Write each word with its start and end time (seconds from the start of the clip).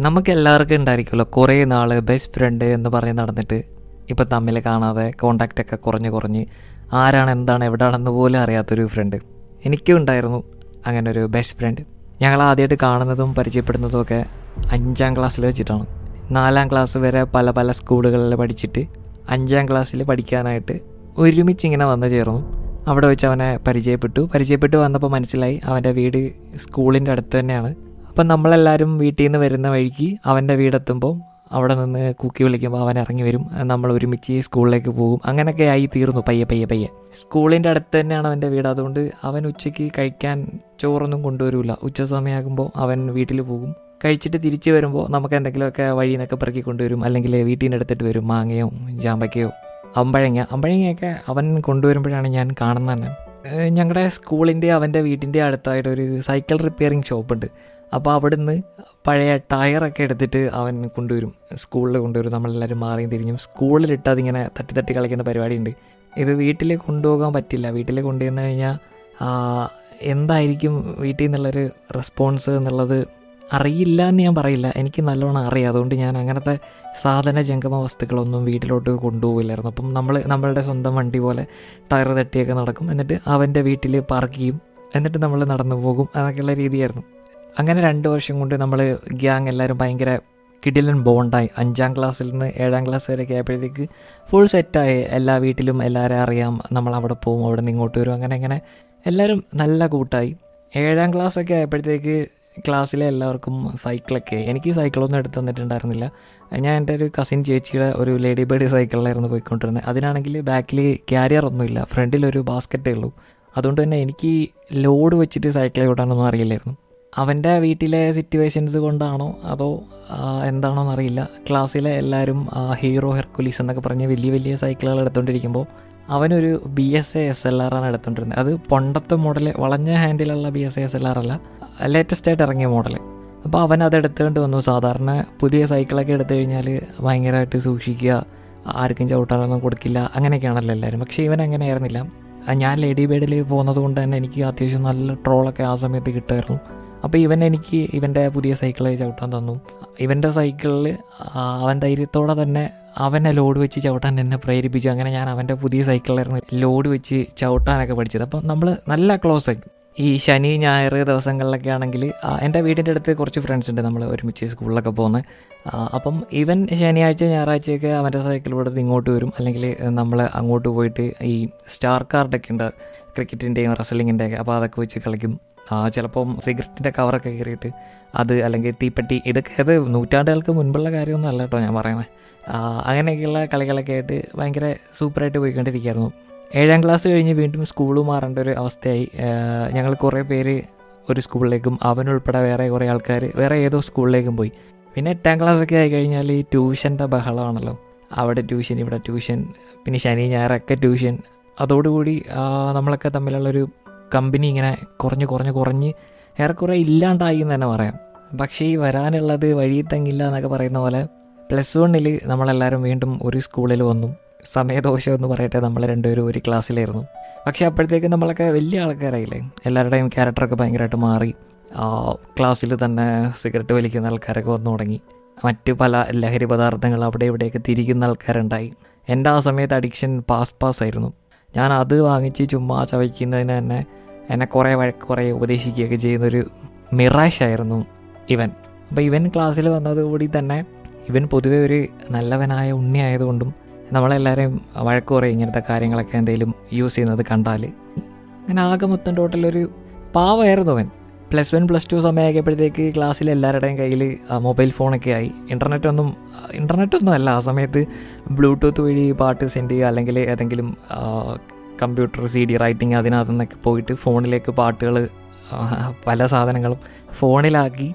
നമുക്ക് 0.00 0.30
എല്ലാവർക്കും 0.32 0.76
ഉണ്ടായിരിക്കുമല്ലോ 0.76 1.24
കുറേ 1.30 1.64
നാൾ 1.64 1.98
ബെസ്റ്റ് 1.98 2.32
ഫ്രണ്ട് 2.32 2.64
എന്ന് 2.64 2.90
പറഞ്ഞ് 2.90 3.12
നടന്നിട്ട് 3.12 3.64
ഇപ്പം 4.10 4.24
തമ്മിൽ 4.24 4.60
കാണാതെ 4.60 5.10
കോണ്ടാക്റ്റ് 5.10 5.60
ഒക്കെ 5.60 5.76
കുറഞ്ഞ് 5.76 6.10
കുറഞ്ഞ് 6.10 6.46
ആരാണ് 6.92 7.30
എന്താണ് 7.30 7.64
എവിടെയാണെന്ന് 7.64 8.10
പോലും 8.10 8.38
അറിയാത്തൊരു 8.38 8.86
ഫ്രണ്ട് 8.86 9.16
എനിക്കും 9.64 9.96
ഉണ്ടായിരുന്നു 9.96 10.44
അങ്ങനെ 10.86 11.10
ഒരു 11.10 11.26
ബെസ്റ്റ് 11.26 11.58
ഫ്രണ്ട് 11.58 11.80
ഞങ്ങൾ 12.22 12.42
ആദ്യമായിട്ട് 12.42 12.74
കാണുന്നതും 12.82 13.34
പരിചയപ്പെടുന്നതും 13.34 14.02
ഒക്കെ 14.02 14.24
അഞ്ചാം 14.72 15.16
ക്ലാസ്സിൽ 15.16 15.46
വെച്ചിട്ടാണ്. 15.46 15.86
നാലാം 16.30 16.70
ക്ലാസ് 16.70 16.98
വരെ 16.98 17.24
പല 17.24 17.50
പല 17.50 17.72
സ്കൂളുകളിൽ 17.72 18.34
പഠിച്ചിട്ട് 18.34 18.86
അഞ്ചാം 19.28 19.68
ക്ലാസ്സിൽ 19.68 20.02
പഠിക്കാനായിട്ട് 20.02 20.80
ഒരുമിച്ച് 21.18 21.66
ഇങ്ങനെ 21.66 21.86
വന്നു 21.86 22.06
ചേർന്നു. 22.06 22.40
അവിടെ 22.88 23.06
വെച്ച് 23.06 23.26
അവനെ 23.26 23.58
പരിചയപ്പെട്ടു. 23.66 24.30
പരിചയപ്പെട്ടു 24.34 24.76
വന്നപ്പോൾ 24.76 25.10
മനസ്സിലായി 25.10 25.60
അവന്റെ 25.64 25.90
വീട് 25.90 26.30
സ്കൂളിന്റെ 26.58 27.10
അടുത്ത് 27.10 27.40
തന്നെയാണ്. 27.40 27.89
അപ്പം 28.20 28.28
നമ്മളെല്ലാവരും 28.28 28.98
വീട്ടിൽ 28.98 29.24
നിന്ന് 29.24 29.38
വരുന്ന 29.38 29.68
വഴിക്ക് 29.68 30.16
അവന്റെ 30.26 30.54
വീടെത്തുമ്പോൾ 30.54 31.20
അവിടെ 31.52 31.74
നിന്ന് 31.74 32.14
കൂക്കി 32.14 32.44
വിളിക്കുമ്പോൾ 32.44 32.80
അവൻ 32.80 32.98
ഇറങ്ങി 32.98 33.22
വരും. 33.22 33.50
നമ്മൾ 33.52 33.92
ഒരുമിച്ച് 33.92 34.40
സ്കൂളിലേക്ക് 34.40 34.88
പോകും. 34.88 35.20
അങ്ങനെയൊക്കെ 35.24 35.64
ആയി 35.64 35.90
തീർന്നു 35.96 36.20
പയ്യെ 36.28 36.44
പയ്യെ 36.44 36.66
പയ്യെ. 36.66 36.88
സ്കൂളിന്റെ 37.20 37.68
അടുത്ത് 37.68 38.00
തന്നെയാണ് 38.00 38.26
അവന്റെ 38.26 38.48
വീട്. 38.48 38.68
അതുകൊണ്ട് 38.68 39.10
അവൻ 39.24 39.46
ഉച്ചയ്ക്ക് 39.46 39.92
കഴിക്കാൻ 39.98 40.60
ചോറൊന്നും 40.80 41.22
കൊണ്ടുവരില്ല 41.22 41.78
ഉച്ച 41.82 42.02
സമയമാകുമ്പോൾ 42.02 42.70
അവൻ 42.76 43.12
വീട്ടിൽ 43.12 43.40
പോകും. 43.40 43.74
കഴിച്ചിട്ട് 44.04 44.36
തിരിച്ചു 44.36 44.70
വരുമ്പോൾ 44.70 45.10
നമുക്ക് 45.10 45.34
എന്തെങ്കിലുമൊക്കെ 45.34 45.82
വഴിയിൽ 45.82 46.12
നിന്നൊക്കെ 46.12 46.36
പിറക്കി 46.36 46.60
കൊണ്ടുവരും. 46.60 47.04
അല്ലെങ്കിൽ 47.04 47.36
വീട്ടിൽ 47.36 47.66
നിന്ന് 47.66 47.76
എടുത്തിട്ട് 47.76 48.04
വരും. 48.04 48.28
മാങ്ങയോ 48.28 48.70
ജാമ്പയ്ക്കയോ 48.90 49.50
അമ്പഴങ്ങ. 49.96 50.44
അമ്പഴങ്ങയൊക്കെ 50.52 51.16
അവൻ 51.28 51.60
കൊണ്ടുവരുമ്പോഴാണ് 51.60 52.28
ഞാൻ 52.28 52.50
കാണുന്നത് 52.60 52.98
തന്നെ. 52.98 53.68
ഞങ്ങളുടെ 53.68 54.08
സ്കൂളിന്റെ 54.08 54.72
അവന്റെ 54.72 55.00
വീട്ടിന്റെ 55.00 55.42
അടുത്തായിട്ട് 55.42 55.88
ഒരു 55.88 56.20
സൈക്കിൾ 56.20 56.56
റിപ്പയറിങ് 56.56 57.02
ഷോപ്പുണ്ട്. 57.02 57.46
അപ്പോൾ 57.94 58.12
അവിടുന്ന് 58.12 58.62
പഴയ 59.06 59.36
ടയറൊക്കെ 59.36 60.02
എടുത്തിട്ട് 60.02 60.50
അവൻ 60.52 60.88
കൊണ്ടുവരും. 60.88 61.34
സ്കൂളിൽ 61.54 61.98
കൊണ്ടുവരും. 61.98 62.32
നമ്മളെല്ലാവരും 62.32 62.80
മാറിയും 62.80 63.10
തിരിഞ്ഞും. 63.10 63.36
സ്കൂളിലിട്ട് 63.36 64.08
അതിങ്ങനെ 64.08 64.48
തട്ടി 64.60 64.74
തട്ടി 64.74 64.96
കളിക്കുന്ന 64.96 65.22
പരിപാടിയുണ്ട്. 65.22 65.70
ഇത് 66.16 66.34
വീട്ടിൽ 66.34 66.76
കൊണ്ടുപോകാൻ 66.76 67.32
പറ്റില്ല. 67.32 67.70
വീട്ടിൽ 67.70 68.00
കൊണ്ടുവന്നു 68.00 68.42
കഴിഞ്ഞാൽ 68.42 68.78
എന്തായിരിക്കും 70.00 70.96
വീട്ടിൽ 70.98 71.24
നിന്നുള്ളൊരു 71.24 71.68
റെസ്പോൺസ് 71.96 72.50
എന്നുള്ളത് 72.50 73.06
അറിയില്ല 73.52 74.08
എന്ന് 74.08 74.22
ഞാൻ 74.22 74.34
പറയില്ല. 74.34 74.72
എനിക്ക് 74.76 75.02
നല്ലോണം 75.02 75.38
അറിയാം. 75.38 75.70
അതുകൊണ്ട് 75.72 75.94
ഞാൻ 75.94 76.18
അങ്ങനത്തെ 76.18 76.58
സാധന 77.02 77.42
ജംഗമ 77.42 77.74
വസ്തുക്കളൊന്നും 77.74 78.44
വീട്ടിലോട്ട് 78.44 78.90
കൊണ്ടുപോകില്ലായിരുന്നു 78.90 79.70
അപ്പം 79.70 79.94
നമ്മൾ 79.94 80.22
നമ്മളുടെ 80.26 80.62
സ്വന്തം 80.62 80.94
വണ്ടി 80.94 81.18
പോലെ 81.18 81.46
ടയർ 81.92 82.08
തട്ടിയൊക്കെ 82.08 82.52
നടക്കും. 82.52 82.90
എന്നിട്ട് 82.90 83.18
അവന്റെ 83.26 83.60
വീട്ടിൽ 83.60 84.00
പാർക്ക് 84.00 84.34
ചെയ്യും. 84.34 84.60
എന്നിട്ട് 84.94 85.18
നമ്മൾ 85.22 85.44
നടന്നു 85.44 85.76
പോകും. 85.76 86.08
അതൊക്കെയുള്ള 86.16 86.54
രീതിയായിരുന്നു. 86.54 87.02
അങ്ങനെ 87.60 87.80
രണ്ട് 87.82 88.08
വർഷം 88.08 88.38
കൊണ്ട് 88.38 88.54
നമ്മൾ 88.54 88.98
ഗ്യാങ് 89.12 89.48
എല്ലാവരും 89.48 89.78
ഭയങ്കര 89.78 90.18
കിടിലൻ 90.66 91.02
ബോണ്ടായി. 91.02 91.48
അഞ്ചാം 91.58 91.96
ക്ലാസ്സിൽ 91.96 92.30
നിന്ന് 92.30 92.52
ഏഴാം 92.56 92.88
ക്ലാസ് 92.88 93.10
വരെയൊക്കെ 93.10 93.34
ആയപ്പോഴത്തേക്ക് 93.34 93.88
ഫുൾ 94.30 94.46
സെറ്റായി 94.46 95.04
എല്ലാ 95.08 95.36
വീട്ടിലും 95.36 95.82
എല്ലാവരും 95.82 96.14
അറിയാം. 96.14 96.62
നമ്മൾ 96.72 96.94
അവിടെ 96.94 97.16
പോകും 97.24 97.46
അവിടെ 97.46 97.60
നിന്ന് 97.60 97.72
ഇങ്ങോട്ട് 97.72 97.98
വരും. 97.98 98.12
അങ്ങനെ 98.12 98.34
അങ്ങനെ 98.36 98.60
എല്ലാവരും 99.06 99.44
നല്ല 99.54 99.86
കൂട്ടായി. 99.86 100.36
ഏഴാം 100.76 101.12
ക്ലാസ്സൊക്കെ 101.14 101.54
ആയപ്പോഴത്തേക്ക് 101.54 102.26
ക്ലാസ്സിലെ 102.68 103.06
എല്ലാവർക്കും 103.06 103.76
സൈക്കിളൊക്കെ 103.84 104.36
എനിക്ക് 104.36 104.72
സൈക്കിളൊന്നും 104.72 105.18
എടുത്ത് 105.18 105.38
തന്നിട്ടുണ്ടായിരുന്നില്ല. 105.38 106.10
ഞാൻ 106.58 106.76
എന്റെ 106.76 106.94
ഒരു 106.94 107.10
കസിൻ 107.20 107.44
ചേച്ചിയുടെ 107.44 107.92
ഒരു 107.96 108.16
ലേഡി 108.16 108.44
ബേർഡ് 108.44 108.66
സൈക്കിളിലായിരുന്നു 108.66 109.28
പോയിക്കൊണ്ടിരുന്നത്. 109.28 109.84
അതിനാണെങ്കിൽ 109.86 110.40
ബാക്കിൽ 110.40 110.98
ക്യാരിയർ 111.08 111.46
ഒന്നുമില്ല. 111.46 111.86
ഫ്രണ്ടിലൊരു 111.94 112.38
ബാസ്ക്കറ്റേ 112.38 112.92
ഉള്ളൂ. 112.92 113.12
അതുകൊണ്ട് 113.56 113.82
തന്നെ 113.82 113.96
എനിക്ക് 113.96 114.48
ലോഡ് 114.72 115.16
വെച്ചിട്ട് 115.16 115.50
സൈക്കിൾ 115.50 115.82
ഓടാനൊന്നും 115.84 116.26
അറിയില്ലായിരുന്നു. 116.26 116.76
അവന്റെ 117.18 117.58
വീട്ടിലെ 117.58 118.00
സിറ്റുവേഷൻസ് 118.12 118.76
കൊണ്ടാണോ? 118.76 119.36
അതോ 119.44 119.68
എന്താണോന്ന് 120.44 120.92
അറിയില്ല. 120.92 121.28
ക്ലാസ്സിലെ 121.48 121.90
എല്ലാവരും 121.90 122.40
ഹീറോ 122.80 123.10
ഹെർക്കുലീസ് 123.10 123.60
എന്നൊക്കെ 123.62 123.82
പറഞ്ഞ് 123.86 124.06
വലിയ 124.06 124.30
വലിയ 124.30 124.54
സൈക്കിളുകൾ 124.56 125.00
എടുത്തുകൊണ്ടിരിക്കുമ്പോൾ 125.00 125.64
അവനൊരു 126.08 126.50
B 126.76 126.86
S 127.00 127.18
A 127.18 127.24
S 127.32 127.46
L 127.48 127.62
R 127.62 127.74
ആണ് 127.74 127.86
എടുത്തുകൊണ്ടിരുന്നത് 127.86 128.38
അത് 128.40 128.52
പണ്ടത്തെ 128.72 129.14
മോഡൽ 129.14 129.46
വളഞ്ഞ 129.58 129.90
ഹാൻഡിലുള്ള 130.02 130.48
B 130.48 130.60
S 130.60 130.78
A 130.78 130.82
S 130.82 130.96
L 130.96 131.08
R 131.08 131.18
അല്ല 131.18 131.34
ലേറ്റസ്റ്റ് 131.94 132.28
ആയിട്ട് 132.30 132.42
ഇറങ്ങിയ 132.42 132.66
മോഡൽ 132.66 132.94
അപ്പോൾ 133.44 133.60
അവൻ 133.66 133.82
അത് 133.84 133.96
എടുത്തുകൊണ്ട് 133.96 134.40
വന്നു. 134.40 134.58
സാധാരണ 134.60 135.10
പുതിയ 135.40 135.66
സൈക്കിളൊക്കെ 135.66 136.12
എടുത്തു 136.12 136.34
കഴിഞ്ഞാൽ 136.34 136.66
ഭയങ്കരമായിട്ട് 137.00 137.58
സൂക്ഷിക്കുക 137.58 138.26
ആർക്കും 138.82 139.08
ചവിട്ടാനൊന്നും 139.08 139.60
കൊടുക്കില്ല 139.60 139.98
അങ്ങനെയൊക്കെയാണല്ലോ 140.16 140.74
എല്ലാവരും. 140.74 141.00
പക്ഷേ 141.00 141.22
ഇവൻ 141.28 141.42
അങ്ങനെ 141.42 141.64
ആയിരുന്നില്ല. 141.66 142.00
ഞാൻ 142.62 142.74
ലേഡി 142.78 143.04
ബേഡിൽ 143.06 143.32
പോകുന്നത് 143.52 143.78
കൊണ്ട് 143.84 143.98
തന്നെ 144.02 144.16
എനിക്ക് 144.16 144.42
അത്യാവശ്യം 144.42 144.82
നല്ല 144.82 145.14
ട്രോളൊക്കെ 145.14 145.62
ആ 145.62 145.74
സമയത്ത് 145.76 146.10
കിട്ടുമായിരുന്നു. 146.10 146.58
അപ്പോൾ 147.04 147.18
ഇവൻ 147.18 147.44
എനിക്ക് 147.44 147.78
ഇവന്റെ 147.94 148.28
പുതിയ 148.28 148.54
സൈക്കിൾ 148.54 148.84
ചവിട്ടാൻ 148.94 149.28
തന്നു. 149.38 149.54
ഇവന്റെ 150.00 150.30
സൈക്കിളിൽ 150.30 150.86
അവൻ 151.62 151.78
ധൈര്യത്തോടെ 151.80 152.42
തന്നെ 152.42 152.64
അവനെ 152.98 153.30
ലോഡ് 153.32 153.58
വെച്ച് 153.58 153.80
ചവിട്ടാൻ 153.80 154.20
എന്നെ 154.20 154.36
പ്രേരിപ്പിച്ചു. 154.36 154.88
അങ്ങനെ 154.88 155.10
ഞാൻ 155.10 155.28
അവന്റെ 155.28 155.54
പുതിയ 155.54 155.82
സൈക്കിളിലായിരുന്നു 155.82 156.40
ലോഡ് 156.54 156.88
വെച്ച് 156.88 157.18
ചവിട്ടാനൊക്കെ 157.38 157.94
പഠിച്ചത്. 157.94 158.22
അപ്പം 158.22 158.46
നമ്മൾ 158.46 158.76
നല്ല 158.88 159.16
ക്ലോസ് 159.16 159.50
ആയി. 159.50 159.60
ഈ 159.98 160.08
ശനി 160.16 160.50
ഞായർ 160.56 160.94
ദിവസങ്ങളിലൊക്കെ 161.02 161.70
ആണെങ്കിൽ 161.70 162.02
എന്റെ 162.40 162.60
വീടിന്റെ 162.60 162.90
അടുത്ത് 162.90 163.16
കുറച്ച് 163.16 163.40
ഫ്രണ്ട്സ് 163.40 163.70
ഉണ്ട്. 163.70 163.80
നമ്മൾ 163.80 164.02
ഒരുമിച്ച് 164.04 164.46
സ്കൂളിലൊക്കെ 164.46 164.90
പോകുന്നത് 164.90 165.24
അപ്പം 165.94 166.16
ഇവൻ 166.32 166.58
ശനിയാഴ്ച 166.80 167.24
ഞായറാഴ്ചയൊക്കെ 167.24 167.90
അവന്റെ 168.00 168.20
സൈക്കിൾ 168.22 168.50
ഇവിടെ 168.50 168.70
ഇങ്ങോട്ട് 168.84 169.10
വരും. 169.10 169.32
അല്ലെങ്കിൽ 169.38 169.64
നമ്മൾ 169.98 170.20
അങ്ങോട്ട് 170.40 170.68
പോയിട്ട് 170.68 171.06
ഈ 171.22 171.48
സ്റ്റാർ 171.68 172.02
കാർഡൊക്കെ 172.14 172.52
ഉണ്ട്. 172.52 172.68
ക്രിക്കറ്റിന്റെയും 173.14 173.72
റസലിങ്ങിന്റെയൊക്കെ 173.74 174.36
അപ്പോൾ 174.36 174.56
അതൊക്കെ 174.56 174.80
വെച്ച് 174.80 174.98
കളിക്കും. 175.06 175.32
ചിലപ്പം 175.94 176.28
സിഗരറ്റിന്റെ 176.44 176.90
കവറൊക്കെ 176.98 177.30
കയറിയിട്ട് 177.30 177.70
അത് 178.14 178.42
അല്ലെങ്കിൽ 178.42 178.74
തീപ്പെട്ടി 178.82 179.22
ഇതൊക്കെ 179.26 179.54
അത് 179.62 179.94
നൂറ്റാണ്ടുകൾക്ക് 179.94 180.52
മുൻപുള്ള 180.52 180.88
കാര്യമൊന്നും 180.92 181.28
അല്ല 181.28 181.42
കേട്ടോ 181.42 181.58
ഞാൻ 181.60 181.74
പറയുന്നത് 181.74 182.06
അങ്ങനെയൊക്കെയുള്ള 182.86 183.40
കളികളൊക്കെ 183.46 183.92
ആയിട്ട് 183.92 184.16
ഭയങ്കര 184.38 184.74
സൂപ്പറായിട്ട് 184.98 185.38
പോയിക്കൊണ്ടിരിക്കുകയായിരുന്നു. 185.38 186.10
ഏഴാം 186.54 186.84
ക്ലാസ് 186.84 187.08
കഴിഞ്ഞ് 187.08 187.32
വീണ്ടും 187.32 187.66
സ്കൂൾ 187.66 188.02
മാറേണ്ട 188.02 188.38
ഒരു 188.38 188.50
അവസ്ഥയായി. 188.50 189.10
ഞങ്ങൾ 189.72 189.94
കുറേ 189.94 190.22
പേര് 190.22 190.62
ഒരു 191.10 191.20
സ്കൂളിലേക്കും 191.20 191.78
അവനുൾപ്പെടെ 191.82 192.40
വേറെ 192.42 192.68
കുറേ 192.68 192.86
ആൾക്കാർ 192.88 193.32
വേറെ 193.36 193.56
ഏതോ 193.56 193.80
സ്കൂളിലേക്കും 193.80 194.36
പോയി. 194.36 194.52
പിന്നെ 194.94 195.10
എട്ടാം 195.10 195.36
ക്ലാസ്സൊക്കെ 195.40 195.76
ആയി 195.76 195.90
കഴിഞ്ഞാൽ 195.90 196.32
ഈ 196.32 196.42
ട്യൂഷന്റെ 196.42 197.04
ബഹളമാണല്ലോ. 197.04 197.74
അവിടെ 198.12 198.40
ട്യൂഷൻ 198.40 198.78
ഇവിടെ 198.80 198.98
ട്യൂഷൻ 198.98 199.44
പിന്നെ 199.84 199.98
ശനി 199.98 200.24
ഞായറൊക്കെ 200.28 200.74
ട്യൂഷൻ. 200.74 201.18
അതോടുകൂടി 201.60 202.24
നമ്മളൊക്കെ 202.74 203.08
തമ്മിലുള്ളൊരു 203.08 203.68
കമ്പനി 204.14 204.46
ഇങ്ങനെ 204.46 204.76
കുറഞ്ഞ് 204.96 205.26
കുറഞ്ഞ് 205.26 205.52
കുറഞ്ഞ് 205.52 205.92
ഏറെക്കുറെ 206.40 206.74
ഇല്ലാണ്ടായി 206.74 207.38
എന്ന് 207.38 207.54
തന്നെ 207.54 207.66
പറയാം. 207.66 207.96
പക്ഷേ 208.36 208.64
ഈ 208.64 208.76
വരാനുള്ളത് 208.76 209.54
വഴി 209.54 209.84
തങ്ങില്ല 209.92 210.26
എന്നൊക്കെ 210.26 210.48
പറയുന്ന 210.48 210.78
പോലെ 210.78 211.04
പ്ലസ് 211.50 211.78
വണ്ണിൽ 211.78 212.20
നമ്മളെല്ലാവരും 212.24 212.82
വീണ്ടും 212.82 213.20
ഒരു 213.22 213.38
സ്കൂളിൽ 213.38 213.82
വന്നു. 213.82 214.16
സമയദോഷം 214.44 215.14
എന്ന് 215.14 215.28
പറയട്ടെ 215.28 215.60
നമ്മൾ 215.60 215.86
രണ്ടുപേരും 215.86 216.26
ഒരു 216.26 216.38
ക്ലാസ്സിലായിരുന്നു. 216.38 217.06
പക്ഷേ 217.46 217.66
അപ്പോഴത്തേക്കും 217.66 218.10
നമ്മളൊക്കെ 218.10 218.44
വലിയ 218.44 218.80
ആൾക്കാരായില്ലേ? 218.80 219.50
എല്ലാവരുടെയും 219.66 220.08
ക്യാരക്ടറൊക്കെ 220.08 220.54
ഭയങ്കരമായിട്ട് 220.54 220.96
മാറി. 220.96 221.34
ക്ലാസ്സിൽ 222.38 222.84
തന്നെ 222.84 223.06
സിഗരറ്റ് 223.42 223.72
വലിക്കുന്ന 223.72 224.06
ആൾക്കാരൊക്കെ 224.06 224.50
വന്നു 224.50 224.70
തുടങ്ങി. 224.70 225.00
മറ്റ് 225.44 225.72
പല 225.72 226.06
ലഹരി 226.10 226.44
പദാർത്ഥങ്ങൾ 226.44 227.04
അവിടെ 227.04 227.24
ഇവിടെയൊക്കെ 227.24 227.60
തിരിക്കുന്ന 227.68 228.04
ആൾക്കാരുണ്ടായി. 228.04 228.72
എന്റെ 229.08 229.30
ആ 229.30 229.40
സമയത്ത് 229.40 229.74
അഡിക്ഷൻ 229.74 230.22
പാസ് 230.30 230.54
പാസ് 230.62 230.82
ആയിരുന്നു. 230.82 231.12
ഞാൻ 231.56 231.72
അത് 231.72 232.00
വാങ്ങിച്ച് 232.00 232.50
ചുമ്മാ 232.50 232.84
ചവയ്ക്കുന്നതിന് 232.84 233.58
തന്നെ 233.58 233.84
എന്നെ 234.30 234.46
കുറേ 234.46 234.74
വഴക്ക് 234.74 234.98
കുറേ 234.98 235.30
ഉപദേശിക്കുകയൊക്കെ 235.30 235.96
ചെയ്യുന്നൊരു 235.96 236.50
മിറാഷായിരുന്നു 236.92 237.86
ഇവൻ. 238.30 238.50
അപ്പോൾ 238.88 239.02
ഇവൻ 239.02 239.28
ക്ലാസ്സിൽ 239.28 239.68
വന്നതുകൂടി 239.68 240.30
തന്നെ 240.38 240.64
ഇവൻ 241.08 241.26
പൊതുവെ 241.26 241.58
ഒരു 241.66 241.86
നല്ലവനായ 242.10 242.72
ഉണ്ണി 242.72 242.98
ആയതുകൊണ്ടും 242.98 243.54
നമ്മളെല്ലാവരെയും 243.92 244.60
വഴക്ക് 244.76 245.06
കുറേ 245.06 245.28
ഇങ്ങനത്തെ 245.28 245.62
കാര്യങ്ങളൊക്കെ 245.70 246.16
എന്തെങ്കിലും 246.18 246.54
യൂസ് 246.72 246.94
ചെയ്യുന്നത് 246.94 247.26
കണ്ടാൽ 247.30 247.66
അങ്ങനെ 247.66 248.62
ആകെ 248.62 248.86
മൊത്തം 248.86 249.14
ടോട്ടലൊരു 249.14 249.70
പാവമായിരുന്നു 250.14 250.72
അവൻ. 250.72 250.90
പ്ലസ് 251.32 251.54
വൺ 251.54 251.68
പ്ലസ് 251.68 251.88
ടു 251.92 251.96
സമയമാക്കിയപ്പോഴത്തേക്ക് 251.96 252.92
ക്ലാസ്സിൽ 252.96 253.30
എല്ലാവരുടെയും 253.30 253.78
കയ്യിൽ 253.78 254.16
മൊബൈൽ 254.38 254.70
ഫോണൊക്കെ 254.70 255.10
ആയി. 255.10 255.30
ഇന്റർനെറ്റൊന്നും 255.50 256.16
ഇന്റർനെറ്റൊന്നും 256.52 257.12
അല്ല. 257.12 257.30
ആ 257.30 257.40
സമയത്ത് 257.40 257.86
ബ്ലൂടൂത്ത് 258.30 258.80
വഴി 258.80 259.12
പാട്ട് 259.12 259.46
സെൻഡ് 259.46 259.70
ചെയ്യുക 259.70 259.86
അല്ലെങ്കിൽ 259.86 260.18
ഏതെങ്കിലും 260.18 260.76
കമ്പ്യൂട്ടർ 261.82 262.26
സി 262.26 262.44
ഡി 262.44 262.56
റൈറ്റിംഗ് 262.56 262.94
അതിനകത്തു 262.94 263.30
നിന്നൊക്കെ 263.30 263.56
പോയിട്ട് 263.64 263.94
ഫോണിലേക്ക് 263.94 264.50
പാട്ടുകൾ 264.50 265.08
പല 266.06 266.26
സാധനങ്ങളും 266.26 266.78
ഫോണിലാക്കി 267.12 267.94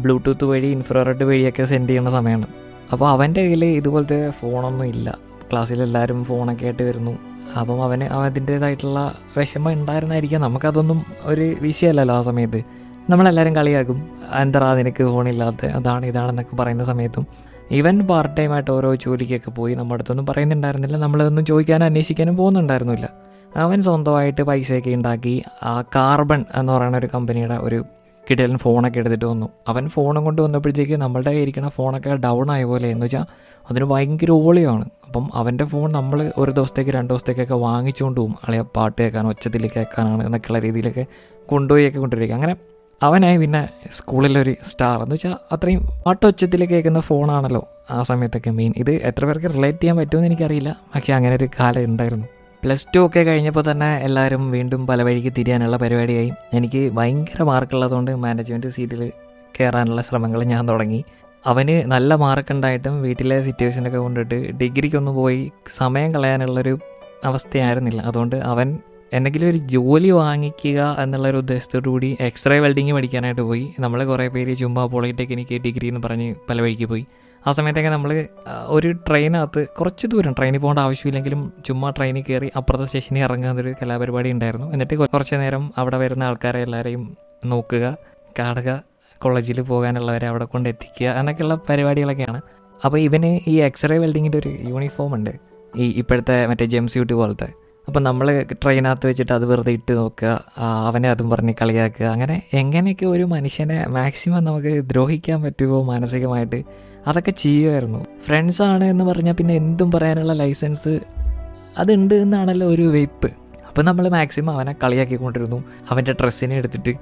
ബ്ലൂടൂത്ത് 0.00 0.44
വഴി 0.44 0.66
ഇൻഫ്രാറെഡ് 0.66 1.24
വഴിയൊക്കെ 1.24 1.64
സെൻഡ് 1.64 1.88
ചെയ്യുന്ന 1.88 2.10
സമയമാണ്. 2.10 2.46
അപ്പോൾ 2.92 3.08
അവന്റെ 3.08 3.40
കയ്യിൽ 3.42 3.64
ഇതുപോലത്തെ 3.64 4.30
ഫോണൊന്നും 4.30 4.84
ഇല്ല. 4.84 5.18
ക്ലാസ്സിലെല്ലാവരും 5.52 6.24
ഫോണൊക്കെ 6.24 6.64
ആയിട്ട് 6.64 6.82
വരുന്നു. 6.82 7.18
അപ്പം 7.60 7.82
അവന് 7.82 8.04
അതിന്റേതായിട്ടുള്ള 8.04 9.14
വിഷമം 9.36 9.72
ഉണ്ടായിരുന്നായിരിക്കാം. 9.72 10.40
നമുക്കതൊന്നും 10.40 11.04
ഒരു 11.22 11.54
വിഷയമല്ലല്ലോ 11.60 12.14
ആ 12.14 12.22
സമയത്ത്. 12.22 12.62
നമ്മളെല്ലാവരും 13.10 13.56
കളിയാക്കും. 13.56 13.98
എന്താ 14.40 14.74
നിനക്ക് 14.74 15.04
ഫോണില്ലാത്ത? 15.04 15.66
അതാണ് 15.66 16.06
ഇതാണെന്നൊക്കെ 16.06 16.56
പറയുന്ന 16.56 16.84
സമയത്തും 16.84 17.26
ഇവൻ 17.70 18.00
പാർട്ട് 18.00 18.36
ടൈം 18.36 18.52
ആയിട്ട് 18.52 18.70
ഓരോ 18.70 18.94
ജോലിക്കൊക്കെ 18.94 19.50
പോയി 19.50 19.74
നമ്മുടെ 19.74 19.94
അടുത്തൊന്നും 19.94 20.26
പറയുന്നുണ്ടായിരുന്നില്ല. 20.26 20.96
നമ്മളൊന്നും 20.96 21.44
ചോദിക്കാനും 21.44 21.84
അന്വേഷിക്കാനും 21.84 22.36
പോകുന്നുണ്ടായിരുന്നില്ല. 22.36 23.08
അവൻ 23.56 23.82
സ്വന്തമായിട്ട് 23.82 24.42
പൈസയൊക്കെ 24.42 24.90
ഉണ്ടാക്കി 24.90 25.44
ആ 25.62 25.82
കാർബൺ 25.82 26.44
എന്ന് 26.54 26.72
പറയുന്ന 26.72 26.96
ഒരു 26.96 27.08
കമ്പനിയുടെ 27.14 27.54
ഒരു 27.54 27.84
കിടലൻ 28.30 28.58
ഫോണൊക്കെ 28.58 28.98
എടുത്തിട്ട് 28.98 29.24
വന്നു. 29.24 29.48
അവൻ 29.68 29.88
ഫോണും 29.88 30.24
കൊണ്ട് 30.24 30.42
വന്നപ്പോഴത്തേക്ക് 30.42 30.92
നമ്മളുടെ 30.92 31.30
ഇരിക്കുന്ന 31.30 31.68
ഫോണൊക്കെ 31.68 32.16
ഡൗൺ 32.16 32.50
ആയ 32.50 32.64
പോലെ. 32.64 32.88
എന്ന് 32.88 33.06
വെച്ചാൽ 33.06 33.24
അതിന് 33.70 33.84
ഭയങ്കര 33.84 34.30
ഓളിയാണ്. 34.30 34.84
അപ്പം 35.06 35.30
അവന്റെ 35.34 35.64
ഫോൺ 35.64 35.92
നമ്മൾ 35.92 36.32
ഒരു 36.38 36.50
ദിവസത്തേക്ക് 36.50 36.90
രണ്ട് 36.90 37.14
ദിവസത്തേക്കൊക്കെ 37.14 37.54
വാങ്ങിച്ചുകൊണ്ട് 37.54 38.20
പോകും 38.20 38.34
അളയ 38.48 38.60
പാട്ട് 38.60 39.02
കേൾക്കാൻ 39.02 39.26
ഒച്ചത്തിൽ 39.26 39.70
കേൾക്കാനാണ് 39.76 40.26
എന്നൊക്കെയുള്ള 40.26 40.58
രീതിയിലൊക്കെ 40.58 41.06
കൊണ്ടുപോയൊക്കെ 41.46 42.34
അങ്ങനെ 42.34 42.56
അവനായി 43.02 43.36
പിന്നെ 43.36 43.68
സ്കൂളിലൊരു 43.92 44.54
സ്റ്റാർ 44.66 45.02
എന്ന് 45.02 45.14
വെച്ചാൽ 45.14 45.34
അത്രയും 45.52 45.88
പാട്ടൊച്ചത്തിൽ 46.06 46.64
കേൾക്കുന്ന 46.64 47.00
ഫോണാണല്ലോ 47.00 47.68
ആ 47.90 48.02
സമയത്തൊക്കെ 48.02 48.50
മെയിൻ 48.50 48.74
ഇത് 48.76 48.90
എത്ര 48.90 49.24
പേർക്ക് 49.24 49.54
റിലേറ്റ് 49.54 49.78
ചെയ്യാൻ 49.78 49.96
പറ്റുമെന്ന് 49.96 50.26
എനിക്കറിയില്ല. 50.26 50.76
പക്ഷേ 50.94 51.12
അങ്ങനെ 51.12 51.34
ഒരു 51.34 51.48
കാലം 51.60 51.84
ഉണ്ടായിരുന്നു. 51.84 52.26
പ്ലസ് 52.64 52.86
ടു 52.96 53.06
ഒക്കെ 53.06 53.20
കഴിഞ്ഞപ്പോൾ 53.20 53.64
തന്നെ 53.70 53.96
എല്ലാവരും 53.96 54.50
വീണ്ടും 54.50 54.86
പല 54.86 55.02
വഴിക്ക് 55.02 55.32
തിരിയാനുള്ള 55.38 55.76
പരിപാടിയായി. 55.76 56.32
എനിക്ക് 56.54 56.92
ഭയങ്കര 56.92 57.42
മാർക്കുള്ളതുകൊണ്ട് 57.42 58.16
മാനേജ്മെന്റ് 58.16 58.66
സീറ്റിൽ 58.66 59.12
കയറാനുള്ള 59.60 60.02
ശ്രമങ്ങൾ 60.02 60.44
ഞാൻ 60.44 60.68
തുടങ്ങി. 60.68 61.04
അവന് 61.46 61.90
നല്ല 61.90 62.14
മാർക്കുണ്ടായിട്ടും 62.14 63.02
വീട്ടിലെ 63.02 63.42
സിറ്റുവേഷനൊക്കെ 63.42 63.98
കൊണ്ടിട്ട് 63.98 64.50
ഡിഗ്രിക്കൊന്നും 64.50 65.14
പോയി 65.14 65.52
സമയം 65.76 66.14
കളയാനുള്ളൊരു 66.14 66.78
അവസ്ഥയായിരുന്നില്ല. 67.24 68.02
അതുകൊണ്ട് 68.02 68.36
അവൻ 68.36 68.78
എന്തെങ്കിലും 69.12 69.48
ഒരു 69.48 69.56
ജോലി 69.56 70.10
വാങ്ങിക്കുക 70.10 70.96
എന്നുള്ള 70.98 71.28
ഒരു 71.28 71.36
ഉദ്ദേശത്തോടു 71.36 71.88
കൂടി 71.88 72.16
എക്സ്റേ 72.20 72.58
വെൽഡിങ് 72.58 72.92
പഠിക്കാനായിട്ട് 72.92 73.40
പോയി. 73.40 73.72
നമ്മൾ 73.80 74.04
കുറേ 74.04 74.28
പേര് 74.28 74.56
ചുമ്മാ 74.56 74.86
പോളിടെക്നിക്ക് 74.86 75.60
ഡിഗ്രി 75.60 75.86
എന്ന് 75.86 76.00
പറഞ്ഞ് 76.04 76.34
പല 76.50 76.60
വഴിക്ക് 76.60 76.86
പോയി. 76.86 77.06
ആ 77.46 77.52
സമയത്തൊക്കെ 77.52 77.90
നമ്മൾ 77.90 78.26
ഒരു 78.66 78.92
ട്രെയിനകത്ത് 78.92 79.68
കുറച്ച് 79.68 80.06
ദൂരം 80.06 80.32
ട്രെയിനിൽ 80.32 80.58
പോകേണ്ട 80.58 80.78
ആവശ്യമില്ലെങ്കിലും 80.78 81.52
ചുമ്മാ 81.66 81.90
ട്രെയിനിൽ 81.90 82.24
കയറി 82.28 82.50
അപ്പുറത്തെ 82.56 82.84
സ്റ്റേഷനിൽ 82.84 83.20
ഇറങ്ങാന്നൊരു 83.20 83.74
കലാപരിപാടി 83.82 84.30
ഉണ്ടായിരുന്നു. 84.30 84.72
എന്നിട്ട് 84.72 84.94
കുറച്ച് 84.94 85.34
നേരം 85.34 85.72
അവിടെ 85.78 85.96
വരുന്ന 85.96 86.22
ആൾക്കാരെ 86.22 86.60
എല്ലാവരെയും 86.60 87.16
നോക്കുക 87.44 87.96
കാണുക 88.38 88.82
കോളേജിൽ 89.18 89.60
പോകാനുള്ളവരെ 89.60 90.26
അവിടെ 90.26 90.44
കൊണ്ട് 90.44 90.68
എത്തിക്കുക 90.68 91.06
എന്നൊക്കെയുള്ള 91.06 91.58
പരിപാടികളൊക്കെയാണ്. 91.68 92.40
അപ്പോൾ 92.84 92.98
ഇവന് 92.98 93.50
ഈ 93.50 93.54
എക്സ്റേ 93.54 93.98
വെൽഡിങ്ങിന്റെ 93.98 94.38
ഒരു 94.38 94.48
യൂണിഫോം 94.48 95.14
ഉണ്ട്. 95.14 95.30
ഈ 95.76 95.90
ഇപ്പോഴത്തെ 95.90 96.46
മറ്റേ 96.46 96.64
ജെംസ്യൂട്ട് 96.64 97.12
പോലത്തെ. 97.12 97.67
അപ്പം 97.88 98.02
നമ്മൾ 98.02 98.44
ട്രെയിനകത്ത് 98.52 99.06
വെച്ചിട്ട് 99.06 99.32
അത് 99.32 99.44
വെറുതെ 99.46 99.72
ഇട്ട് 99.72 99.92
നോക്കുക 99.92 100.44
അവനെ 100.86 101.10
അതും 101.10 101.30
പറഞ്ഞ് 101.30 101.54
കളിയാക്കുക 101.62 102.06
അങ്ങനെ 102.06 102.42
എങ്ങനെയൊക്കെ 102.52 103.06
ഒരു 103.06 103.22
മനുഷ്യനെ 103.22 103.86
മാക്സിമം 103.88 104.44
നമുക്ക് 104.44 104.72
ദ്രോഹിക്കാൻ 104.84 105.42
പറ്റുമോ 105.42 105.82
മാനസികമായിട്ട്? 105.82 106.62
അതൊക്കെ 107.06 107.30
ചെയ്യുമായിരുന്നു. 107.30 108.04
ഫ്രണ്ട്സാണ് 108.26 108.84
എന്ന് 108.84 109.04
പറഞ്ഞാൽ 109.04 109.32
പിന്നെ 109.32 109.54
എന്തും 109.54 109.90
പറയാനുള്ള 109.90 110.32
ലൈസൻസ് 110.32 111.00
അതുണ്ട് 111.78 112.14
എന്നാണല്ലോ 112.14 112.66
ഒരു 112.66 112.82
വെയ്പ്പ്. 112.82 113.30
അപ്പം 113.68 113.84
നമ്മൾ 113.84 114.08
മാക്സിമം 114.08 114.50
അവനെ 114.50 114.74
കളിയാക്കിക്കൊണ്ടിരുന്നു. 114.84 115.64
അവന്റെ 115.90 116.12
ഡ്രസ്സിനെ 116.12 116.56
എടുത്തിട്ട് 116.56 116.94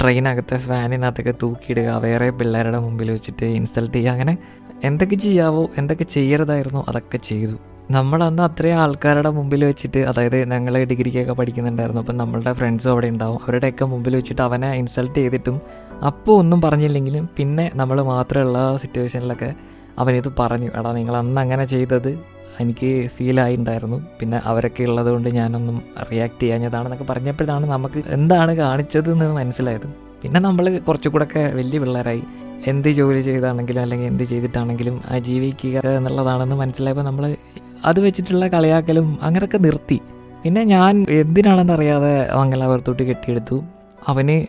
ട്രെയിനകത്തെ 0.00 0.58
ഫാനിനകത്തൊക്കെ 0.58 1.34
തൂക്കിയിടുക 1.42 1.90
വേറെ 2.06 2.30
പിള്ളേരുടെ 2.30 2.78
മുമ്പിൽ 2.78 3.10
വെച്ചിട്ട് 3.10 3.46
ഇൻസൾട്ട് 3.46 3.94
ചെയ്യുക 3.94 4.12
അങ്ങനെ 4.12 4.36
എന്തൊക്കെ 4.84 5.14
ചെയ്യാവോ 5.16 5.68
എന്തൊക്കെ 5.78 6.04
ചെയ്യരുതായിരുന്നോ 6.04 6.84
അതൊക്കെ 6.88 7.16
ചെയ്തു. 7.16 7.56
നമ്മളന്ന് 7.90 8.42
അത്രയും 8.42 8.78
ആൾക്കാരുടെ 8.78 9.30
മുമ്പിൽ 9.30 9.64
വെച്ചിട്ട് 9.64 9.98
അതായത് 9.98 10.50
ഞങ്ങൾ 10.50 10.84
ഡിഗ്രിക്കൊക്കെ 10.84 11.32
പഠിക്കുന്നുണ്ടായിരുന്നു 11.32 12.00
അപ്പം 12.00 12.16
നമ്മളുടെ 12.16 12.52
ഫ്രണ്ട്സും 12.52 12.90
അവിടെ 12.90 13.06
ഉണ്ടാവും. 13.06 13.38
അവരുടെയൊക്കെ 13.42 13.84
മുമ്പിൽ 13.84 14.16
വെച്ചിട്ട് 14.16 14.42
അവനെ 14.42 14.76
ഇൻസൾട്ട് 14.76 15.14
ചെയ്തിട്ടും 15.14 15.60
അപ്പോൾ 16.04 16.32
ഒന്നും 16.32 16.60
പറഞ്ഞില്ലെങ്കിലും 16.60 17.28
പിന്നെ 17.38 17.70
നമ്മൾ 17.74 18.02
മാത്രമുള്ള 18.02 18.76
സിറ്റുവേഷനിലൊക്കെ 18.76 19.54
അവനിത് 19.98 20.28
പറഞ്ഞു. 20.38 20.70
എടാ 20.78 20.92
നിങ്ങൾ 20.92 21.16
അന്ന് 21.16 21.40
അങ്ങനെ 21.40 21.64
ചെയ്തത് 21.64 22.18
എനിക്ക് 22.60 23.08
ഫീലായി 23.16 23.56
ഉണ്ടായിരുന്നു 23.56 24.06
പിന്നെ 24.20 24.40
അവരൊക്കെ 24.44 24.84
ഉള്ളതുകൊണ്ട് 24.84 25.28
ഞാനൊന്നും 25.28 25.82
റിയാക്ട് 26.12 26.40
ചെയ്യാഞ്ഞതാണെന്നൊക്കെ 26.40 27.04
പറഞ്ഞപ്പോഴാണ് 27.04 27.66
നമുക്ക് 27.66 28.02
എന്താണ് 28.08 28.56
കാണിച്ചത് 28.56 29.10
എന്ന് 29.10 29.26
മനസ്സിലായത്. 29.26 29.86
പിന്നെ 30.22 30.40
നമ്മൾ 30.40 30.78
കുറച്ചുകൂടെയൊക്കെ 30.78 31.52
വലിയ 31.54 31.78
പിള്ളേരായി. 31.78 32.22
എന്ത് 32.66 32.88
ജോലി 32.88 33.20
ചെയ്താണെങ്കിലും 33.20 33.82
അല്ലെങ്കിൽ 33.82 34.06
എന്ത് 34.06 34.24
ചെയ്തിട്ടാണെങ്കിലും 34.24 35.00
ആ 35.10 35.18
ജീവിക്കുക 35.18 35.80
എന്നുള്ളതാണെന്ന് 35.88 36.56
മനസ്സിലായപ്പോൾ 36.56 37.02
നമ്മൾ 37.02 37.36
അത് 37.84 38.00
വെച്ചിട്ടുള്ള 38.00 38.48
കളിയാക്കലും 38.48 39.18
അങ്ങനെയൊക്കെ 39.22 39.58
നിർത്തി. 39.58 40.00
പിന്നെ 40.42 40.64
ഞാൻ 40.64 41.06
എന്തിനാണെന്നറിയാതെ 41.08 42.34
മംഗലാപുരത്തോട്ട് 42.36 43.02
കെട്ടിയെടുത്തു. 43.02 43.64
അവന് 44.08 44.46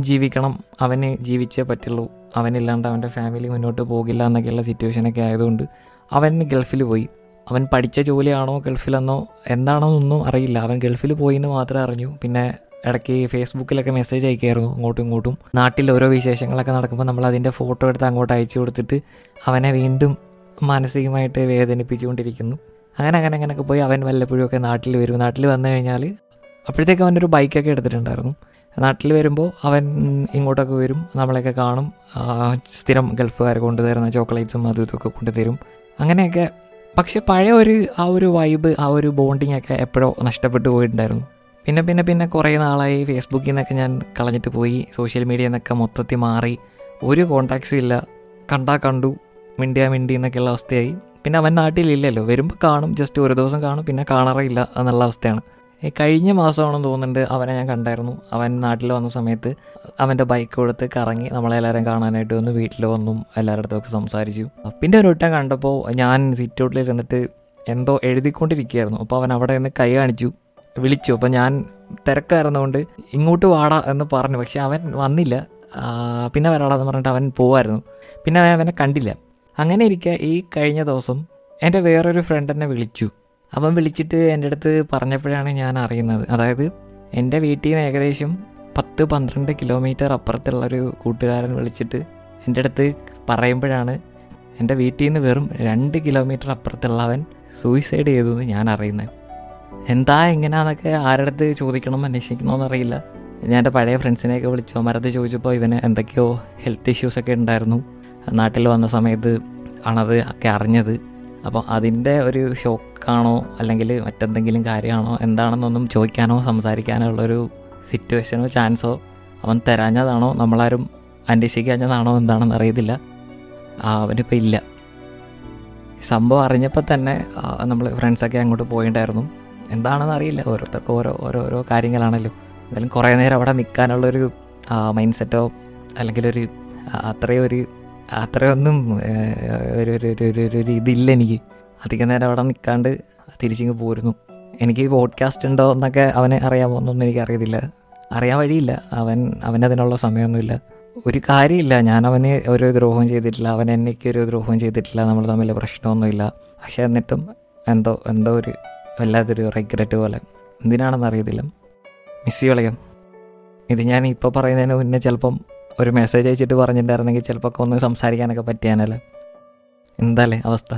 ജീവിക്കണം 0.00 0.64
അവന് 0.80 1.16
ജീവിച്ചേ 1.16 1.62
പറ്റുള്ളൂ. 1.62 2.08
അവനില്ലാണ്ട് 2.36 2.88
അവന്റെ 2.88 3.08
ഫാമിലി 3.08 3.48
മുന്നോട്ട് 3.48 3.82
പോകില്ല 3.82 4.26
എന്നൊക്കെയുള്ള 4.26 4.62
സിറ്റുവേഷനൊക്കെ 4.62 5.20
ആയതുകൊണ്ട് 5.20 5.62
അവൻ 6.12 6.42
ഗൾഫിൽ 6.42 6.82
പോയി. 6.82 7.08
അവൻ 7.50 7.66
പഠിച്ച 7.72 8.00
ജോലിയാണോ 8.00 8.58
ഗൾഫിലെന്നോ 8.58 9.26
എന്താണോ 9.48 9.88
എന്നൊന്നും 9.88 10.24
അറിയില്ല. 10.24 10.58
അവൻ 10.58 10.78
ഗൾഫിൽ 10.78 11.12
പോയി 11.12 11.36
എന്ന് 11.36 11.48
മാത്രമേ 11.48 11.82
അറിഞ്ഞു. 11.82 12.18
പിന്നെ 12.22 12.54
ഇടയ്ക്ക് 12.86 13.26
ഫേസ്ബുക്കിലൊക്കെ 13.26 13.90
മെസ്സേജ് 13.90 14.26
അയക്കായിരുന്നു 14.26 14.74
അങ്ങോട്ടും 14.74 15.02
ഇങ്ങോട്ടും. 15.02 15.38
നാട്ടിൽ 15.54 15.90
ഓരോ 15.90 16.08
വിശേഷങ്ങളൊക്കെ 16.08 16.72
നടക്കുമ്പോൾ 16.72 17.04
നമ്മൾ 17.04 17.26
അതിന്റെ 17.26 17.50
ഫോട്ടോ 17.50 17.88
എടുത്ത് 17.88 18.04
അങ്ങോട്ട് 18.04 18.32
അയച്ചു 18.32 18.58
കൊടുത്തിട്ട് 18.58 19.00
അവനെ 19.46 19.72
വീണ്ടും 19.72 20.16
മാനസികമായിട്ട് 20.62 21.40
വേദനിപ്പിച്ചുകൊണ്ടിരിക്കുന്നു. 21.40 22.56
അങ്ങനെ 22.98 23.18
അങ്ങനെ 23.18 23.34
അങ്ങനെയൊക്കെ 23.34 23.64
പോയി 23.64 23.80
അവൻ 23.80 24.00
വല്ലപ്പോഴും 24.00 24.44
ഒക്കെ 24.44 24.56
നാട്ടിൽ 24.56 24.96
വരും. 24.96 25.18
നാട്ടിൽ 25.18 25.46
വന്നു 25.46 25.68
കഴിഞ്ഞാൽ 25.68 26.14
അപ്പോഴത്തേക്ക് 26.68 27.02
അവനൊരു 27.02 27.26
ബൈക്കൊക്കെ 27.26 27.70
എടുത്തിട്ടുണ്ടായിരുന്നു. 27.70 28.34
നാട്ടിൽ 28.78 29.12
വരുമ്പോൾ 29.12 29.50
അവൻ 29.62 29.82
ഇങ്ങോട്ടൊക്കെ 30.34 30.74
വരും 30.74 31.06
നമ്മളെയൊക്കെ 31.16 31.50
കാണും. 31.50 31.92
സ്ഥിരം 32.80 33.10
ഗൾഫുകാർ 33.14 33.58
കൊണ്ടുതരുന്ന 33.58 34.10
ചോക്ലേറ്റ്സും 34.10 34.68
അതും 34.68 34.82
ഇതൊക്കെ 34.82 35.08
കൊണ്ടുതരും. 35.08 35.58
അങ്ങനെയൊക്കെ. 36.00 36.48
പക്ഷെ 36.98 37.20
പഴയ 37.28 37.50
ഒരു 37.50 37.86
ആ 37.98 38.04
ഒരു 38.04 38.26
വൈബ് 38.26 38.74
ആ 38.78 38.86
ഒരു 38.86 39.06
ബോണ്ടിങ് 39.06 39.58
ഒക്കെ 39.58 39.74
എപ്പോഴോ 39.74 40.14
നഷ്ടപ്പെട്ടു 40.22 40.68
പോയിട്ടുണ്ടായിരുന്നു. 40.68 41.26
പിന്നെ 41.66 41.82
പിന്നെ 41.82 42.02
പിന്നെ 42.02 42.26
കുറേ 42.26 42.56
നാളായി 42.56 43.04
ഫേസ്ബുക്കിൽ 43.04 43.46
നിന്നൊക്കെ 43.46 43.74
ഞാൻ 43.74 44.00
കളഞ്ഞിട്ട് 44.20 44.48
പോയി. 44.48 44.86
സോഷ്യൽ 44.96 45.24
മീഡിയയിൽ 45.24 45.48
നിന്നൊക്കെ 45.48 45.74
മൊത്തത്തിൽ 45.74 46.16
മാറി. 46.16 46.58
ഒരു 47.02 47.24
കോണ്ടാക്ട്സും 47.24 47.76
ഇല്ല. 47.76 48.06
കണ്ടാ 48.52 48.76
കണ്ടു. 48.76 49.16
മിണ്ടിയാ 49.60 49.88
മിണ്ടി 49.88 50.14
എന്നൊക്കെയുള്ള 50.14 50.50
അവസ്ഥയായി. 50.50 50.94
പിന്നെ 51.24 51.36
അവൻ 51.38 51.54
നാട്ടിലില്ലല്ലോ. 51.54 52.24
വരുമ്പോൾ 52.24 52.54
കാണും. 52.64 52.96
ജസ്റ്റ് 52.96 53.22
ഒരു 53.22 53.34
ദിവസം 53.34 53.62
കാണും. 53.62 53.84
പിന്നെ 53.84 54.04
കാണാറില്ല 54.10 54.68
എന്നുള്ള 54.76 55.04
അവസ്ഥയാണ്. 55.04 55.40
കഴിഞ്ഞ 56.00 56.32
മാസമാണെന്ന് 56.32 56.88
തോന്നുന്നുണ്ട് 56.88 57.26
അവനെ 57.30 57.52
ഞാൻ 57.54 57.68
കണ്ടായിരുന്നു. 57.68 58.12
അവൻ 58.32 58.60
നാട്ടിൽ 58.60 58.92
വന്ന 58.92 59.08
സമയത്ത് 59.08 59.54
അവന്റെ 60.00 60.24
ബൈക്ക് 60.24 60.56
കൊടുത്ത് 60.56 60.88
കറങ്ങി 60.96 61.28
നമ്മളെല്ലാവരും 61.32 61.86
കാണാനായിട്ട് 61.86 62.34
വന്നു. 62.34 62.50
വീട്ടിൽ 62.50 62.86
വന്നും. 62.86 63.26
എല്ലാവരുടെ 63.36 63.66
അടുത്തൊക്കെ 63.66 63.90
സംസാരിച്ചു. 63.90 64.48
പിന്നെ 64.80 64.98
ഒരു 64.98 65.08
വട്ടം 65.08 65.32
കണ്ടപ്പോൾ 65.32 65.92
ഞാൻ 65.92 66.34
സിറ്റ് 66.34 66.64
ഔട്ടിൽ 66.64 66.80
ഇരുന്നിട്ട് 66.80 67.28
എന്തോ 67.68 68.00
എഴുതിക്കൊണ്ടിരിക്കുകയായിരുന്നു. 68.04 68.98
അപ്പോൾ 68.98 69.16
അവൻ 69.16 69.32
അവിടെ 69.32 69.54
നിന്ന് 69.54 69.70
കൈ 69.80 69.94
കാണിച്ചു. 69.94 70.32
വിളിച്ചു. 70.78 71.12
അപ്പോൾ 71.12 71.26
ഞാൻ 71.26 71.64
തിരക്കായിരുന്നുകൊണ്ട് 72.08 72.78
ഇങ്ങോട്ട് 73.14 73.46
വാടാ 73.46 73.82
എന്ന് 73.86 74.04
പറഞ്ഞു. 74.12 74.38
പക്ഷെ 74.38 74.60
അവൻ 74.60 74.92
വന്നില്ല. 74.94 75.46
പിന്നെ 76.34 76.50
വരാടാന്ന് 76.50 76.84
പറഞ്ഞിട്ട് 76.84 77.08
അവൻ 77.08 77.32
പോവായിരുന്നു. 77.36 77.82
പിന്നെ 78.24 78.40
അവനെ 78.40 78.72
കണ്ടില്ല. 78.80 79.27
അങ്ങനെ 79.58 79.84
ഇരിക്കുക 79.84 80.12
ഈ 80.12 80.42
കഴിഞ്ഞ 80.56 80.82
ദിവസം 80.82 81.24
എന്റെ 81.62 81.80
വേറൊരു 81.80 82.20
ഫ്രണ്ട് 82.20 82.52
എന്നെ 82.52 82.66
വിളിച്ചു. 82.66 83.10
അവൻ 83.54 83.74
വിളിച്ചിട്ട് 83.74 84.16
എന്റെ 84.16 84.46
അടുത്ത് 84.46 84.84
പറഞ്ഞപ്പോഴാണ് 84.92 85.48
ഞാൻ 85.48 85.78
അറിയുന്നത്. 85.78 86.26
അതായത് 86.30 86.72
എന്റെ 87.14 87.38
വീട്ടിൽ 87.38 87.68
നിന്ന് 87.68 87.82
ഏകദേശം 87.82 88.38
പത്ത് 88.78 89.04
പന്ത്രണ്ട് 89.04 89.52
കിലോമീറ്റർ 89.52 90.12
അപ്പുറത്തുള്ളൊരു 90.12 90.94
കൂട്ടുകാരൻ 91.02 91.56
വിളിച്ചിട്ട് 91.56 91.96
എന്റെ 92.46 92.60
അടുത്ത് 92.60 92.94
പറയുമ്പോഴാണ് 93.28 93.98
എന്റെ 94.60 94.74
വീട്ടിൽ 94.74 95.04
നിന്ന് 95.04 95.20
വെറും 95.20 95.50
രണ്ട് 95.60 95.98
കിലോമീറ്റർ 95.98 96.50
അപ്പുറത്തുള്ളവൻ 96.50 97.24
സൂയിസൈഡ് 97.62 98.06
ചെയ്തു 98.06 98.32
എന്ന് 98.32 98.42
ഞാൻ 98.42 98.70
അറിയുന്നത്. 98.70 99.08
എന്താ 99.88 100.26
എങ്ങനെയാണെന്നൊക്കെ 100.26 100.88
അടുത്ത് 100.88 101.56
ചോദിക്കണം 101.58 102.04
അന്വേഷിക്കണമെന്ന് 102.04 102.64
അറിയില്ല 102.64 103.04
ഞാൻ 103.44 103.58
എന്റെ 103.58 103.70
പഴയ 103.70 103.96
ഫ്രണ്ട്സിനെയൊക്കെ 103.96 104.48
വിളിച്ചു. 104.48 104.78
അവരടുത്ത് 104.78 105.08
ചോദിച്ചപ്പോൾ 105.08 105.54
ഇവന് 105.54 105.86
എന്തൊക്കെയോ 105.86 106.42
ഹെൽത്ത് 106.62 106.90
ഇഷ്യൂസൊക്കെ 106.90 107.32
ഉണ്ടായിരുന്നു. 107.32 107.97
നാട്ടിൽ 108.32 108.68
വന്ന 108.68 108.86
സമയത്ത് 108.86 109.38
ആണത് 109.86 110.18
ഒക്കെ 110.20 110.48
അറിഞ്ഞത്. 110.48 111.00
അപ്പോൾ 111.46 111.62
അതിന്റെ 111.68 112.20
ഒരു 112.20 112.54
ഷോക്കാണോ 112.54 113.46
അല്ലെങ്കിൽ 113.60 114.00
മറ്റെന്തെങ്കിലും 114.00 114.64
കാര്യമാണോ 114.64 115.18
എന്താണെന്നൊന്നും 115.20 115.88
ചോദിക്കാനോ 115.88 116.42
സംസാരിക്കാനോ 116.44 117.08
ഉള്ളൊരു 117.08 117.48
സിറ്റുവേഷനോ 117.90 118.46
ചാൻസോ 118.46 119.00
അവൻ 119.44 119.60
തരാഞ്ഞതാണോ 119.68 120.34
നമ്മളാരും 120.34 120.90
അന്വേഷിക്കാഞ്ഞതാണോ 121.28 122.16
എന്താണെന്ന് 122.18 122.54
അറിയത്തില്ല. 122.54 123.00
അവനിപ്പോൾ 123.82 124.36
ഇല്ല. 124.36 124.62
സംഭവം 126.08 126.44
അറിഞ്ഞപ്പോൾ 126.44 126.82
തന്നെ 126.94 127.24
നമ്മൾ 127.64 127.94
ഫ്രണ്ട്സൊക്കെ 127.94 128.38
അങ്ങോട്ട് 128.38 128.62
പോയിണ്ടായിരുന്നു. 128.62 129.30
എന്താണെന്ന് 129.70 130.14
അറിയില്ല. 130.14 130.42
ഓരോരുത്തർക്കും 130.46 130.92
ഓരോ 130.92 131.16
ഓരോ 131.20 131.46
ഓരോ 131.46 131.64
കാര്യങ്ങളാണല്ലോ. 131.70 132.30
എന്തായാലും 132.30 132.88
കുറേ 132.88 133.14
നേരം 133.14 133.34
അവിടെ 133.34 133.52
നിൽക്കാനുള്ളൊരു 133.52 134.30
മൈൻഡ് 134.90 135.14
സെറ്റോ 135.14 135.50
അല്ലെങ്കിൽ 135.98 136.26
ഒരു 136.26 136.48
അത്രയും 136.94 137.42
ഒരു 137.44 137.66
അത്രയൊന്നും 138.12 139.00
ഒരു 139.76 139.90
ഒരു 139.90 140.40
ഒരു 140.40 140.70
ഇതില്ല 140.70 141.12
എനിക്ക്. 141.12 141.40
അധികം 141.84 142.08
നേരം 142.08 142.26
അവിടെ 142.26 142.42
നിൽക്കാണ്ട് 142.42 142.98
തിരിച്ചിങ്ങ് 143.42 143.74
പോരുന്നു. 143.74 144.14
എനിക്ക് 144.60 144.88
പോഡ്കാസ്റ്റ് 144.88 145.48
ഉണ്ടോ 145.48 145.72
എന്നൊക്കെ 145.72 146.12
അവനെ 146.14 146.40
അറിയാമോ 146.42 146.78
എന്നൊന്നും 146.78 147.04
എനിക്ക് 147.04 147.20
അറിയത്തില്ല 147.20 147.70
അറിയാൻ 148.12 148.38
വഴിയില്ല. 148.38 148.82
അവൻ 148.92 149.32
അവനതിനുള്ള 149.44 149.96
സമയമൊന്നുമില്ല. 149.96 150.60
ഒരു 151.06 151.20
കാര്യമില്ല. 151.28 151.80
ഞാൻ 151.80 152.06
അവന് 152.06 152.50
ഒരു 152.50 152.72
ദ്രോഹവും 152.72 153.08
ചെയ്തിട്ടില്ല. 153.08 153.48
അവൻ 153.48 153.70
എനിക്ക് 153.70 154.08
ഒരു 154.08 154.24
ദ്രോഹവും 154.24 154.60
ചെയ്തിട്ടില്ല. 154.60 155.04
നമ്മൾ 155.04 155.28
തമ്മിൽ 155.28 155.52
പ്രശ്നമൊന്നുമില്ല. 155.52 156.32
പക്ഷേ 156.38 156.84
എന്നിട്ടും 156.84 157.28
എന്തോ 157.68 158.02
എന്തോ 158.08 158.38
ഒരു 158.38 158.52
വല്ലാത്തൊരു 159.00 159.50
റെഗ്രറ്റ് 159.56 159.96
പോലെ. 159.96 160.20
എന്തിനാണെന്ന് 160.64 161.06
അറിയത്തില്ല 161.06 161.42
മിസ് 161.42 162.46
കളയും 162.46 162.78
ഇത് 163.70 163.82
ഞാൻ 163.82 164.06
ഇപ്പോൾ 164.06 164.32
പറയുന്നതിന് 164.32 164.74
മുന്നേ 164.74 164.98
ചിലപ്പം 164.98 165.40
ഒരു 165.80 165.90
മെസ്സേജ് 165.90 166.28
അയച്ചിട്ട് 166.28 166.54
പറഞ്ഞിട്ടുണ്ടായിരുന്നെങ്കിൽ 166.54 167.22
ചിലപ്പോൾ 167.22 167.48
ഒക്കെ 167.48 167.62
ഒന്ന് 167.62 167.76
സംസാരിക്കാനൊക്കെ 167.76 168.42
പറ്റിയാനല്ലേ? 168.42 168.98
എന്താല്ലേ 169.98 170.42
അവസ്ഥ? 170.44 170.74